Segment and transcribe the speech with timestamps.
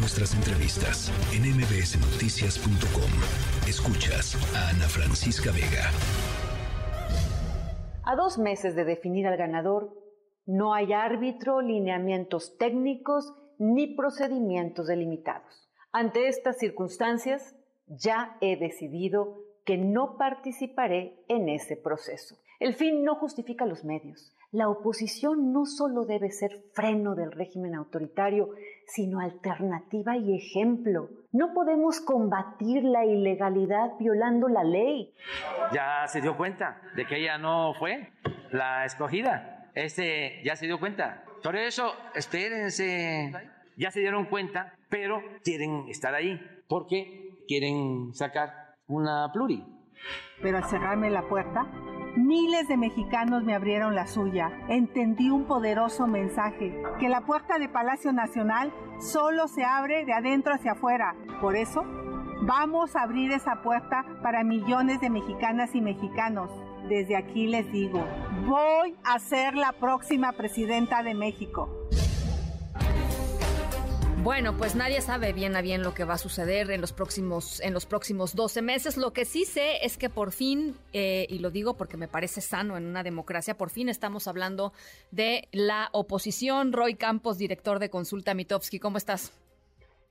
[0.00, 3.10] nuestras entrevistas en mbsnoticias.com.
[3.68, 5.90] Escuchas a Ana Francisca Vega.
[8.04, 9.94] A dos meses de definir al ganador,
[10.46, 15.68] no hay árbitro, lineamientos técnicos ni procedimientos delimitados.
[15.92, 17.54] Ante estas circunstancias,
[17.86, 22.36] ya he decidido que no participaré en ese proceso.
[22.58, 24.34] El fin no justifica los medios.
[24.52, 28.48] La oposición no solo debe ser freno del régimen autoritario,
[28.86, 31.08] sino alternativa y ejemplo.
[31.30, 35.14] No podemos combatir la ilegalidad violando la ley.
[35.72, 38.12] Ya se dio cuenta de que ella no fue
[38.50, 39.70] la escogida.
[39.74, 41.22] Este ya se dio cuenta.
[41.44, 43.32] Por eso, espérense.
[43.76, 48.52] Ya se dieron cuenta, pero quieren estar ahí porque quieren sacar
[48.88, 49.64] una pluri.
[50.42, 51.66] Pero al cerrarme la puerta,
[52.16, 54.50] Miles de mexicanos me abrieron la suya.
[54.68, 60.52] Entendí un poderoso mensaje, que la puerta de Palacio Nacional solo se abre de adentro
[60.52, 61.14] hacia afuera.
[61.40, 61.84] Por eso,
[62.42, 66.50] vamos a abrir esa puerta para millones de mexicanas y mexicanos.
[66.88, 68.04] Desde aquí les digo,
[68.46, 71.68] voy a ser la próxima presidenta de México.
[74.22, 77.58] Bueno, pues nadie sabe bien a bien lo que va a suceder en los próximos,
[77.62, 78.98] en los próximos 12 meses.
[78.98, 82.42] Lo que sí sé es que por fin, eh, y lo digo porque me parece
[82.42, 84.74] sano en una democracia, por fin estamos hablando
[85.10, 86.74] de la oposición.
[86.74, 89.32] Roy Campos, director de Consulta Mitofsky, ¿cómo estás?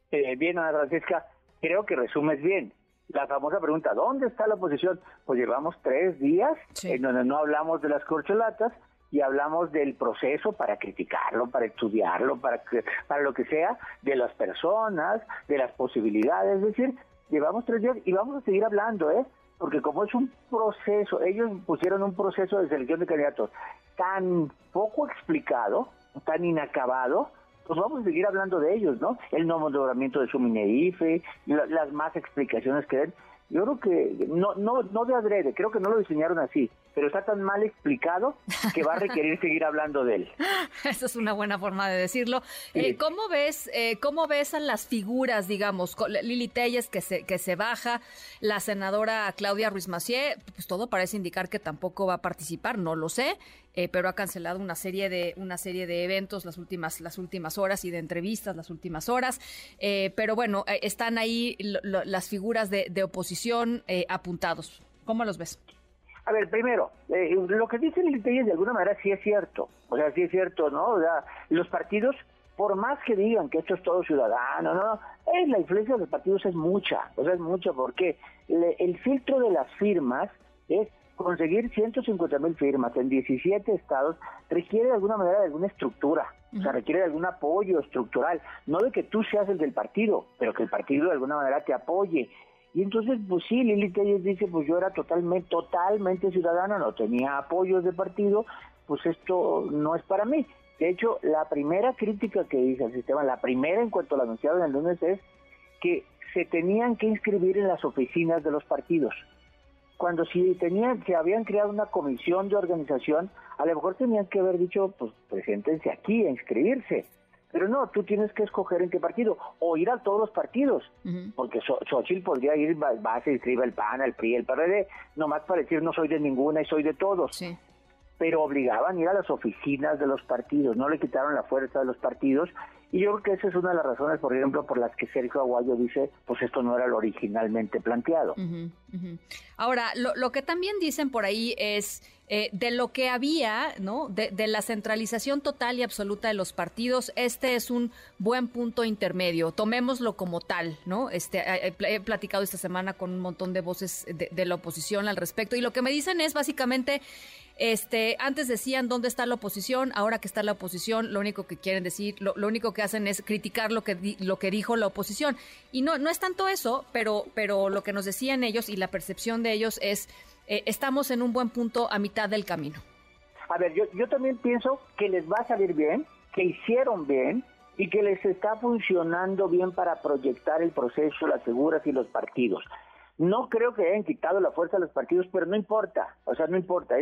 [0.10, 1.28] Eh, bien, Ana Francisca,
[1.62, 2.74] creo que resumes bien.
[3.10, 5.00] La famosa pregunta, ¿dónde está la oposición?
[5.26, 8.74] Pues llevamos tres días en donde no hablamos de las corcholatas,
[9.12, 12.62] y hablamos del proceso para criticarlo, para estudiarlo, para,
[13.08, 16.58] para lo que sea, de las personas, de las posibilidades.
[16.58, 16.96] Es decir,
[17.30, 19.26] llevamos tres días y vamos a seguir hablando, ¿eh?
[19.58, 23.50] Porque como es un proceso, ellos pusieron un proceso de selección de candidatos
[23.98, 25.90] tan poco explicado,
[26.26, 27.30] tan inacabado,
[27.68, 29.18] pues vamos a seguir hablando de ellos, ¿no?
[29.32, 33.14] El no nombramiento de su Mineife, las más explicaciones que den.
[33.50, 36.70] Yo creo que no, no, no de adrede, creo que no lo diseñaron así,
[37.00, 38.36] pero está tan mal explicado
[38.76, 40.32] que va a requerir seguir hablando de él.
[40.84, 42.44] Esa es una buena forma de decirlo.
[42.74, 47.38] Eh, ¿Cómo ves, eh, cómo ves a las figuras, digamos, Lili Telles que se, que
[47.38, 48.02] se baja,
[48.42, 52.98] la senadora Claudia Ruiz Macié, pues todo parece indicar que tampoco va a participar, no
[52.98, 53.38] lo sé,
[53.76, 57.58] eh, pero ha cancelado una serie de una serie de eventos las últimas las últimas
[57.58, 59.40] horas y de entrevistas las últimas horas.
[59.80, 64.82] Eh, pero bueno, están ahí las figuras de, oposición apuntados.
[65.06, 65.60] ¿Cómo los ves?
[66.30, 69.68] A ver, primero, lo que dicen Lili de alguna manera sí es cierto.
[69.90, 70.90] O sea, sí es cierto, ¿no?
[70.90, 72.16] O sea, los partidos
[72.56, 75.00] por más que digan que esto es todo ciudadano, no,
[75.34, 78.18] es la influencia de los partidos es mucha, o sea, es mucha porque
[78.50, 80.30] el filtro de las firmas
[80.68, 84.18] es conseguir 150 mil firmas en 17 estados
[84.50, 88.80] requiere de alguna manera de alguna estructura, o sea, requiere de algún apoyo estructural, no
[88.80, 91.74] de que tú seas el del partido, pero que el partido de alguna manera te
[91.74, 92.30] apoye.
[92.74, 97.38] Y entonces, pues sí, Lili Telles dice, pues yo era totalmente, totalmente ciudadana, no tenía
[97.38, 98.46] apoyos de partido,
[98.86, 100.46] pues esto no es para mí.
[100.80, 104.64] De hecho, la primera crítica que hice al sistema, la primera en cuanto lo anunciaron
[104.64, 105.20] el lunes es
[105.82, 109.14] que se tenían que inscribir en las oficinas de los partidos
[110.00, 114.40] cuando si tenían, se habían creado una comisión de organización, a lo mejor tenían que
[114.40, 117.06] haber dicho, pues preséntense aquí a inscribirse.
[117.52, 120.84] Pero no, tú tienes que escoger en qué partido, o ir a todos los partidos,
[121.36, 125.42] porque Xochitl podría ir, va, a se inscribe el PAN, el PRI, el PRD, nomás
[125.44, 127.44] para decir no soy de ninguna y soy de todos.
[128.20, 131.80] Pero obligaban a ir a las oficinas de los partidos, no le quitaron la fuerza
[131.80, 132.50] de los partidos
[132.92, 135.06] y yo creo que esa es una de las razones, por ejemplo, por las que
[135.08, 138.36] Sergio Aguayo dice, pues esto no era lo originalmente planteado.
[139.58, 144.08] Ahora, lo, que también dicen por ahí es eh, de lo que había, ¿no?
[144.08, 149.52] De, la centralización total y absoluta de los partidos, este es un buen punto intermedio.
[149.52, 151.10] Tomémoslo como tal, ¿no?
[151.10, 155.56] Este, he, platicado esta semana con un montón de voces de la oposición al respecto
[155.56, 157.02] y lo que me dicen es básicamente
[157.60, 161.58] este, antes decían dónde está la oposición, ahora que está la oposición, lo único que
[161.58, 165.36] quieren decir, lo, único que hacen es criticar lo que lo que dijo la oposición.
[165.74, 168.88] Y no, no es tanto eso, pero, pero lo que nos decían ellos y la
[168.88, 170.08] percepción de ellos es
[170.50, 172.80] eh, estamos en un buen punto a mitad del camino.
[173.50, 177.44] A ver, yo, yo también pienso que les va a salir bien, que hicieron bien
[177.78, 182.64] y que les está funcionando bien para proyectar el proceso, las figuras y los partidos.
[183.20, 186.48] No creo que hayan quitado la fuerza a los partidos, pero no importa, o sea,
[186.48, 186.96] no importa,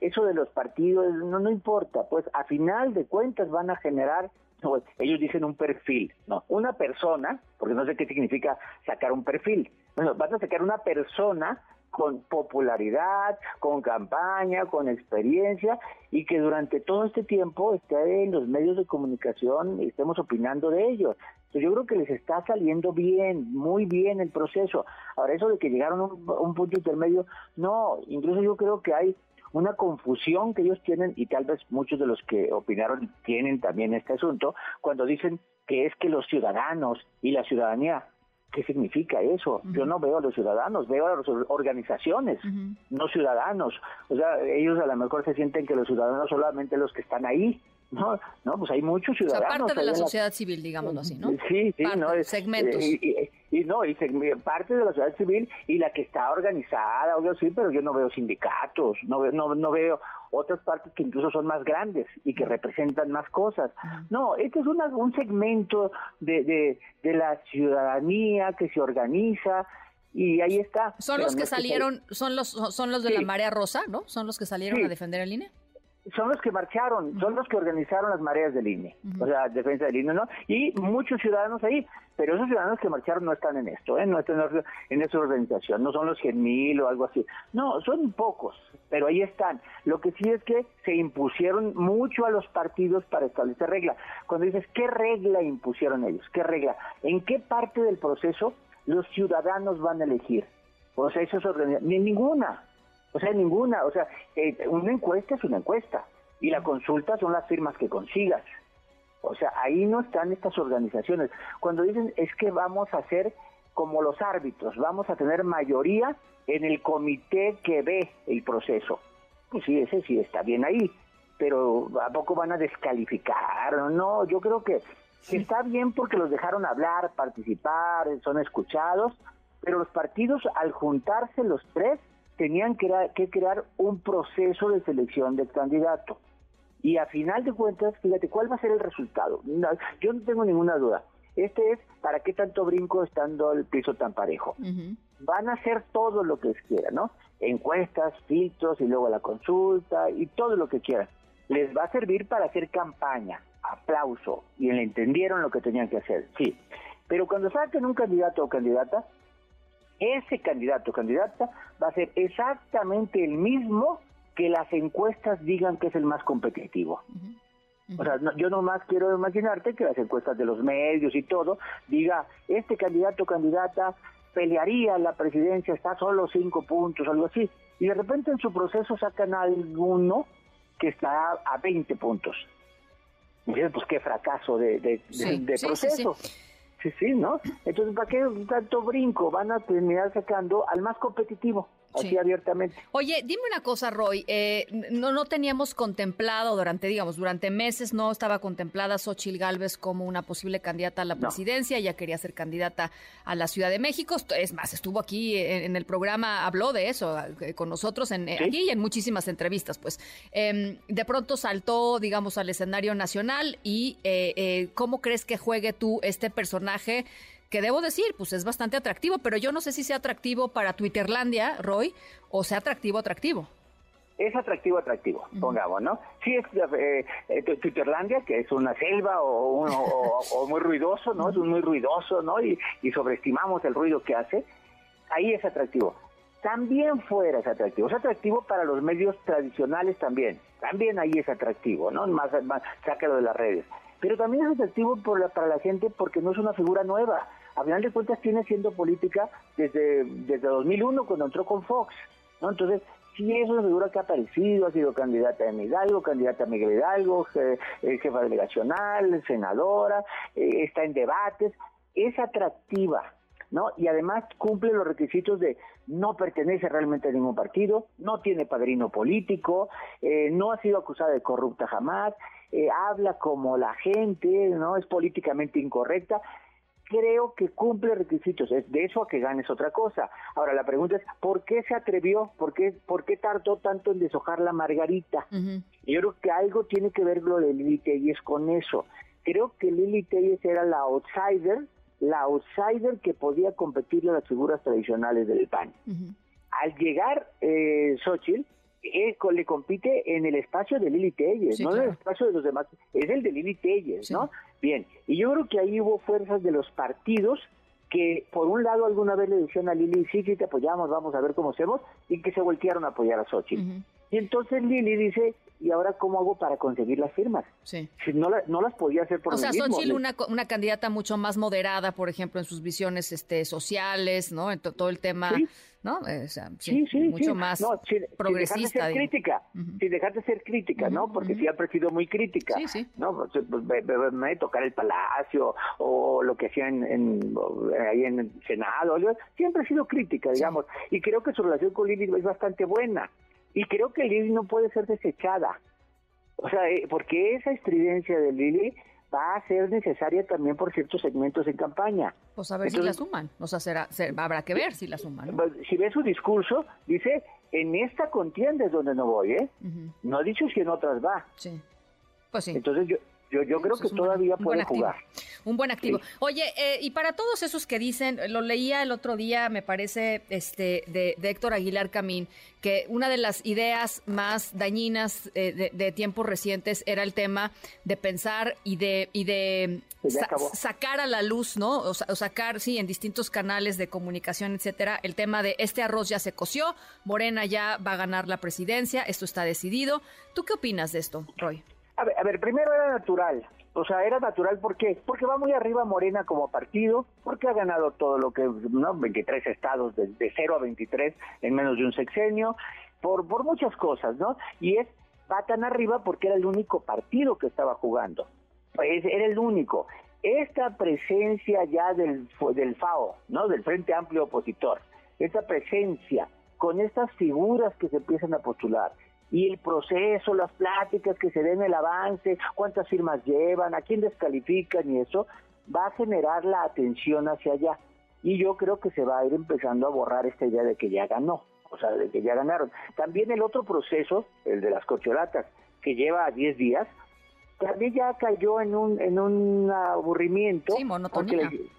[0.00, 4.30] eso, de los partidos no, no importa, pues a final de cuentas van a generar,
[4.60, 9.24] pues, ellos dicen un perfil, no, una persona, porque no sé qué significa sacar un
[9.24, 11.62] perfil, bueno, van a sacar una persona
[11.92, 15.78] con popularidad, con campaña, con experiencia
[16.10, 20.70] y que durante todo este tiempo esté en los medios de comunicación y estemos opinando
[20.70, 21.16] de ellos.
[21.52, 24.86] yo creo que les está saliendo bien, muy bien el proceso.
[25.16, 29.14] Ahora, eso de que llegaron a un, punto intermedio, no, incluso yo creo que hay
[29.52, 33.92] una confusión que ellos tienen y tal vez muchos de los que opinaron tienen también
[33.92, 38.06] este asunto cuando dicen que es que los ciudadanos y la ciudadanía
[38.52, 39.62] ¿Qué significa eso?
[39.72, 42.38] Yo no veo a los ciudadanos, veo a las organizaciones,
[42.90, 43.74] no ciudadanos.
[44.08, 47.24] O sea, ellos a lo mejor se sienten que los ciudadanos solamente los que están
[47.24, 47.60] ahí,
[47.90, 49.46] no, no, pues hay muchos ciudadanos.
[49.46, 51.30] O sea, parte de la sociedad civil, digámoslo así, ¿no?
[51.48, 52.08] Sí, sí, no.
[52.22, 52.82] Segmentos.
[52.82, 53.94] Y, y, no, y
[54.42, 57.92] parte de la sociedad civil y la que está organizada, obvio sí, pero yo no
[57.92, 60.00] veo sindicatos, no veo, no, no veo
[60.30, 63.70] otras partes que incluso son más grandes y que representan más cosas.
[64.08, 69.66] No, este es una, un segmento de, de, de la ciudadanía que se organiza,
[70.14, 70.94] y ahí está.
[70.98, 74.02] Son los que salieron, son los son los de la marea rosa, ¿no?
[74.06, 75.50] Son los que salieron a defender el INE
[76.16, 79.86] son los que marcharon, son los que organizaron las mareas del INE, o sea, defensa
[79.86, 80.28] del INE, ¿no?
[80.48, 84.06] Y muchos ciudadanos ahí, pero esos ciudadanos que marcharon no están en esto, ¿eh?
[84.06, 84.40] no están
[84.90, 88.56] en esa organización, no son los 100 mil o algo así, no, son pocos,
[88.90, 89.60] pero ahí están.
[89.84, 93.96] Lo que sí es que se impusieron mucho a los partidos para establecer regla.
[94.26, 96.28] Cuando dices, ¿qué regla impusieron ellos?
[96.32, 96.76] ¿Qué regla?
[97.04, 98.54] ¿En qué parte del proceso
[98.86, 100.44] los ciudadanos van a elegir?
[100.96, 102.64] O sea, eso es organización, ni ninguna.
[103.12, 103.84] O sea, ninguna.
[103.84, 104.06] O sea,
[104.36, 106.04] eh, una encuesta es una encuesta
[106.40, 108.42] y la consulta son las firmas que consigas.
[109.22, 111.30] O sea, ahí no están estas organizaciones.
[111.60, 113.32] Cuando dicen es que vamos a ser
[113.72, 116.16] como los árbitros, vamos a tener mayoría
[116.46, 118.98] en el comité que ve el proceso.
[119.50, 120.90] Pues sí, ese sí está bien ahí,
[121.38, 123.74] pero ¿a poco van a descalificar?
[123.90, 124.80] No, yo creo que,
[125.28, 129.12] que está bien porque los dejaron hablar, participar, son escuchados,
[129.60, 132.00] pero los partidos al juntarse los tres
[132.42, 136.18] tenían que, que crear un proceso de selección del candidato.
[136.82, 139.42] Y a final de cuentas, fíjate, ¿cuál va a ser el resultado?
[140.00, 141.04] yo no tengo ninguna duda.
[141.36, 144.56] Este es, ¿para qué tanto brinco estando el piso tan parejo?
[145.20, 147.12] Van a hacer todo lo que quieran, ¿no?
[147.38, 151.08] Encuestas, filtros y luego la consulta y todo lo que quieran.
[151.46, 155.98] Les va a servir para hacer campaña, aplauso, y le entendieron lo que tenían que
[155.98, 156.58] hacer, sí.
[157.06, 159.04] Pero cuando saquen un candidato o candidata,
[160.02, 161.48] ese candidato o candidata
[161.80, 164.00] va a ser exactamente el mismo
[164.34, 167.02] que las encuestas digan que es el más competitivo.
[167.98, 171.58] O sea, yo nomás quiero imaginarte que las encuestas de los medios y todo
[171.88, 173.94] diga, este candidato o candidata
[174.32, 177.48] pelearía la presidencia, está solo cinco puntos, algo así.
[177.78, 180.26] Y de repente en su proceso sacan a alguno
[180.78, 182.36] que está a 20 puntos.
[183.46, 186.16] Y pues qué fracaso de, de, proceso.
[186.82, 187.40] Sí, sí, ¿no?
[187.64, 189.30] Entonces, ¿para qué tanto brinco?
[189.30, 192.76] Van a terminar sacando al más competitivo así abiertamente.
[192.92, 198.10] Oye, dime una cosa, Roy, eh, no, no teníamos contemplado durante, digamos, durante meses no
[198.10, 202.90] estaba contemplada Xochil Gálvez como una posible candidata a la presidencia, ella quería ser candidata
[203.24, 207.16] a la Ciudad de México, es más, estuvo aquí en, el programa, habló de eso
[207.40, 210.00] eh, con nosotros en, eh, aquí y en muchísimas entrevistas, pues.
[210.32, 213.98] Em, de pronto saltó, digamos, al escenario nacional y
[214.74, 217.04] ¿cómo crees que juegue tú este personaje?
[217.52, 220.72] Que debo decir, pues es bastante atractivo, pero yo no sé si sea atractivo para
[220.72, 221.94] Twitterlandia, Roy,
[222.30, 223.46] o sea atractivo, atractivo.
[224.16, 226.00] Es atractivo, atractivo, pongamos, ¿no?
[226.24, 226.44] Sí, es
[226.78, 231.28] eh, eh, Twitterlandia, que es una selva o, o, muy ruidoso, ¿no?
[231.28, 232.40] Es un muy ruidoso, ¿no?
[232.40, 234.44] Y, y sobreestimamos el ruido que hace.
[235.10, 235.94] Ahí es atractivo
[236.42, 237.86] también fuera es atractivo.
[237.86, 240.40] Es atractivo para los medios tradicionales también.
[240.60, 242.06] También ahí es atractivo, ¿no?
[242.08, 243.64] Más, más sácalo de las redes.
[244.00, 247.82] Pero también es atractivo para la gente porque no es una figura nueva a final
[247.82, 251.94] de cuentas tiene siendo política desde, desde 2001 cuando entró con Fox,
[252.40, 252.50] ¿no?
[252.50, 252.82] Entonces,
[253.16, 256.72] sí es una figura que ha aparecido, ha sido candidata a Hidalgo, candidata a Miguel
[256.72, 257.58] Hidalgo, eh,
[257.98, 260.04] jefa delegacional, senadora,
[260.34, 261.52] eh, está en debates,
[261.94, 263.14] es atractiva,
[263.50, 263.68] ¿no?
[263.76, 265.56] Y además cumple los requisitos de
[265.86, 269.68] no pertenece realmente a ningún partido, no tiene padrino político,
[270.00, 272.14] eh, no ha sido acusada de corrupta jamás,
[272.90, 274.76] habla como la gente, ¿no?
[274.76, 276.20] Es políticamente incorrecta
[276.92, 278.52] creo que cumple requisitos.
[278.52, 280.10] Es de eso a que ganes otra cosa.
[280.36, 282.32] Ahora, la pregunta es, ¿por qué se atrevió?
[282.36, 285.26] ¿Por qué, por qué tardó tanto en deshojar la margarita?
[285.30, 288.84] Yo creo que algo tiene que ver lo de Lili Telles con eso.
[289.22, 291.66] Creo que Lili Telles era la outsider,
[292.00, 295.72] la outsider que podía competirle a las figuras tradicionales del PAN.
[296.50, 298.42] Al llegar eh, Xochitl,
[298.82, 302.44] eh, le compite en el espacio de Lili Telles, no en el espacio de los
[302.44, 304.30] demás, es el de Lili Telles, ¿no?
[304.60, 307.40] Bien, y yo creo que ahí hubo fuerzas de los partidos
[307.90, 311.14] que por un lado alguna vez le decían a Lili, sí, sí te apoyamos, vamos
[311.14, 313.62] a ver cómo hacemos, y que se voltearon a apoyar a Xochitl.
[314.10, 317.44] Y entonces Lili dice, ¿y ahora cómo hago para conseguir las firmas?
[317.64, 317.88] Sí.
[318.04, 319.66] Si no, no las podía hacer por O sea, mismo.
[319.66, 324.50] Sonchil una, una candidata mucho más moderada, por ejemplo, en sus visiones este, sociales, ¿no?
[324.52, 325.46] En to- todo el tema, Sí.
[325.82, 325.98] ¿No?
[326.06, 328.54] Eh, o sea, sí, Sí, sí, mucho más No, sin- progresista.
[328.54, 329.10] Sin dejar de ser digamos.
[329.10, 329.42] crítica,
[329.80, 331.12] sin dejar de ser crítica, ¿no?
[331.12, 332.54] Porque siempre ha sido muy crítica.
[332.56, 332.86] Sí, sí.
[332.96, 333.16] ¿no?
[333.16, 337.34] Pues, pues, ve- ve- tocar el palacio o lo que hacía en,
[337.90, 338.96] ahí en el Senado.
[339.36, 340.66] Siempre ha sido crítica, digamos.
[340.90, 343.10] Y creo que su relación con Lili es bastante buena.
[343.54, 345.60] Y creo que Lili no puede ser desechada.
[346.36, 348.74] O sea, eh, porque esa estridencia de Lili
[349.14, 352.14] va a ser necesaria también por ciertos segmentos en campaña.
[352.34, 353.28] Pues a ver si la suman.
[353.38, 355.28] O sea, será, ser- habrá que ver si la suman.
[355.30, 355.36] ¿no?
[355.36, 359.48] Pues, Si ves su discurso, dice, en esta contienda es donde no voy, ¿eh?
[360.02, 361.26] No ha dicho si en otras va.
[361.36, 361.60] Sí.
[362.30, 362.52] Pues sí.
[362.52, 362.96] Entonces yo
[363.32, 364.76] yo, yo creo que un todavía un puede activo.
[364.78, 364.96] jugar.
[365.44, 365.98] Un buen activo.
[365.98, 366.04] Sí.
[366.20, 370.22] Oye, eh, y para todos esos que dicen, lo leía el otro día, me parece,
[370.30, 372.28] este, de, de Héctor Aguilar Camín,
[372.60, 377.50] que una de las ideas más dañinas eh, de, de tiempos recientes era el tema
[377.84, 380.50] de pensar y de, y de ya sa- acabó.
[380.54, 381.78] sacar a la luz, ¿no?
[381.80, 386.08] O, o sacar, sí, en distintos canales de comunicación, etcétera, el tema de este arroz
[386.08, 390.02] ya se coció, Morena ya va a ganar la presidencia, esto está decidido.
[390.34, 391.64] ¿Tú qué opinas de esto, Roy?
[391.96, 393.46] A ver, a ver, primero era natural.
[393.74, 395.00] O sea, era natural ¿por qué?
[395.06, 398.94] Porque va muy arriba Morena como partido, porque ha ganado todo lo que, ¿no?
[398.94, 402.56] 23 estados de, de 0 a 23 en menos de un sexenio,
[403.00, 404.36] por, por muchas cosas, ¿no?
[404.60, 404.88] Y es,
[405.30, 408.26] va tan arriba porque era el único partido que estaba jugando.
[408.74, 409.86] Pues, era el único.
[410.22, 413.48] Esta presencia ya del, del FAO, ¿no?
[413.48, 414.80] Del Frente Amplio Opositor,
[415.18, 418.92] esta presencia con estas figuras que se empiezan a postular,
[419.32, 424.02] y el proceso, las pláticas que se den, el avance, cuántas firmas llevan, a quién
[424.02, 425.26] descalifican y eso,
[425.74, 427.78] va a generar la atención hacia allá.
[428.22, 430.90] Y yo creo que se va a ir empezando a borrar esta idea de que
[430.90, 432.70] ya ganó, o sea, de que ya ganaron.
[432.94, 435.46] También el otro proceso, el de las cocholatas,
[435.80, 436.86] que lleva 10 días,
[437.58, 440.74] también ya cayó en un, en un aburrimiento.
[440.76, 441.48] Sí, monotonía.
[441.48, 441.70] Porque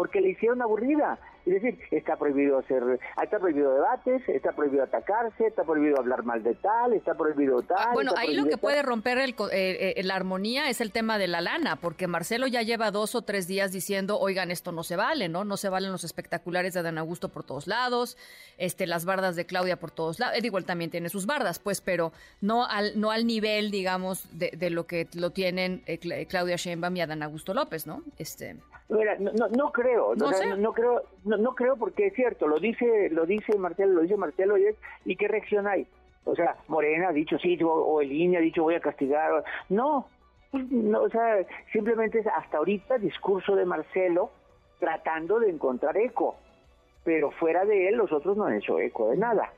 [0.00, 1.18] porque le hicieron aburrida.
[1.44, 2.82] Es decir, está prohibido hacer,
[3.22, 7.76] está prohibido debates, está prohibido atacarse, está prohibido hablar mal de tal, está prohibido tal.
[7.78, 8.60] Ah, bueno, está ahí lo que tal.
[8.60, 12.46] puede romper el eh, eh, la armonía es el tema de la lana, porque Marcelo
[12.46, 15.44] ya lleva dos o tres días diciendo, oigan, esto no se vale, ¿no?
[15.44, 18.16] No se valen los espectaculares de Dan Augusto por todos lados,
[18.56, 20.36] este, las bardas de Claudia por todos lados.
[20.38, 24.26] Eh, digo, él también tiene sus bardas, pues, pero no al, no al nivel, digamos,
[24.38, 28.02] de, de lo que lo tienen eh, Cla- Claudia Sheinbaum y Adán Augusto López, ¿no?
[28.18, 28.56] Este,
[28.90, 30.56] Mira, no, no, no creo, No o sea, sé.
[30.56, 34.16] no, creo, no, no creo porque es cierto, lo dice, lo dice Marcelo, lo dice
[34.16, 35.86] Marcelo y es, ¿y qué reacción hay?
[36.24, 39.44] O sea, Morena ha dicho sí, o, o el INE ha dicho voy a castigar,
[39.68, 40.06] no,
[40.50, 44.30] pues, no, o sea, simplemente es hasta ahorita discurso de Marcelo
[44.78, 46.36] tratando de encontrar eco,
[47.04, 49.52] pero fuera de él los otros no han hecho eco de nada.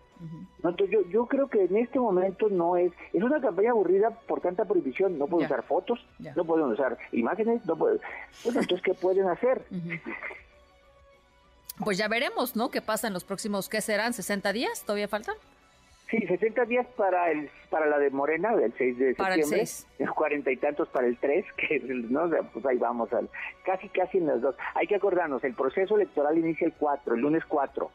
[0.59, 4.41] Entonces yo, yo creo que en este momento no es, es una campaña aburrida por
[4.41, 5.55] tanta prohibición, no pueden Ya.
[5.55, 6.33] usar fotos, Ya.
[6.35, 7.99] no pueden usar imágenes, no pueden,
[8.45, 9.62] pues entonces ¿qué pueden hacer?
[11.85, 12.71] pues ya veremos, ¿no?
[12.71, 14.12] ¿Qué pasa en los próximos, qué serán?
[14.12, 14.83] ¿60 días?
[14.85, 15.35] ¿Todavía faltan?
[16.11, 20.14] Sí, 60 días para el para la de Morena, el 6 de Para el septiembre,
[20.14, 23.31] cuarenta y tantos para el 3, que no, pues ahí vamos, al,
[23.64, 24.55] casi casi en las dos.
[24.75, 27.91] Hay que acordarnos, el proceso electoral inicia el 4, el lunes 4.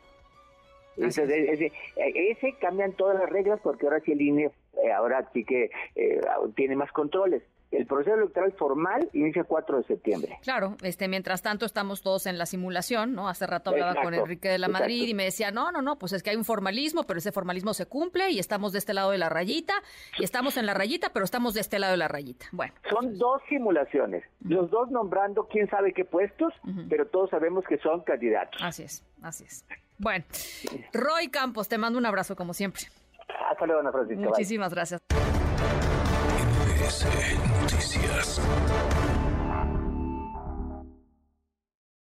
[1.06, 4.52] Así Ese, ese, ese cambian todas las reglas porque ahora sí el INE,
[4.84, 6.22] eh, ahora sí que eh,
[6.56, 7.44] tiene más controles.
[7.70, 10.38] El proceso electoral formal inicia el 4 de septiembre.
[10.42, 13.28] Claro, este, mientras tanto estamos todos en la simulación, ¿no?
[13.28, 14.84] Hace rato hablaba con Exacto, Enrique de la exacto.
[14.84, 17.34] Madrid y me decía, no, no, no, pues es que hay un formalismo, pero ese
[17.34, 19.74] formalismo se cumple y estamos de este lado de la rayita,
[20.18, 22.46] y estamos en la rayita, pero estamos de este lado de la rayita.
[22.54, 26.54] Bueno, Son dos simulaciones, los dos nombrando quién sabe qué puestos,
[26.90, 28.62] pero todos sabemos que son candidatos.
[28.64, 29.66] así es, así es.
[29.98, 30.26] Bueno,
[30.94, 32.84] Roy Campos, te mando un abrazo como siempre.
[33.50, 34.20] Hasta luego, Ana Francisca.
[34.20, 34.30] bye.
[34.30, 35.02] Muchísimas gracias.
[36.78, 37.06] MBS
[37.62, 38.42] Noticias.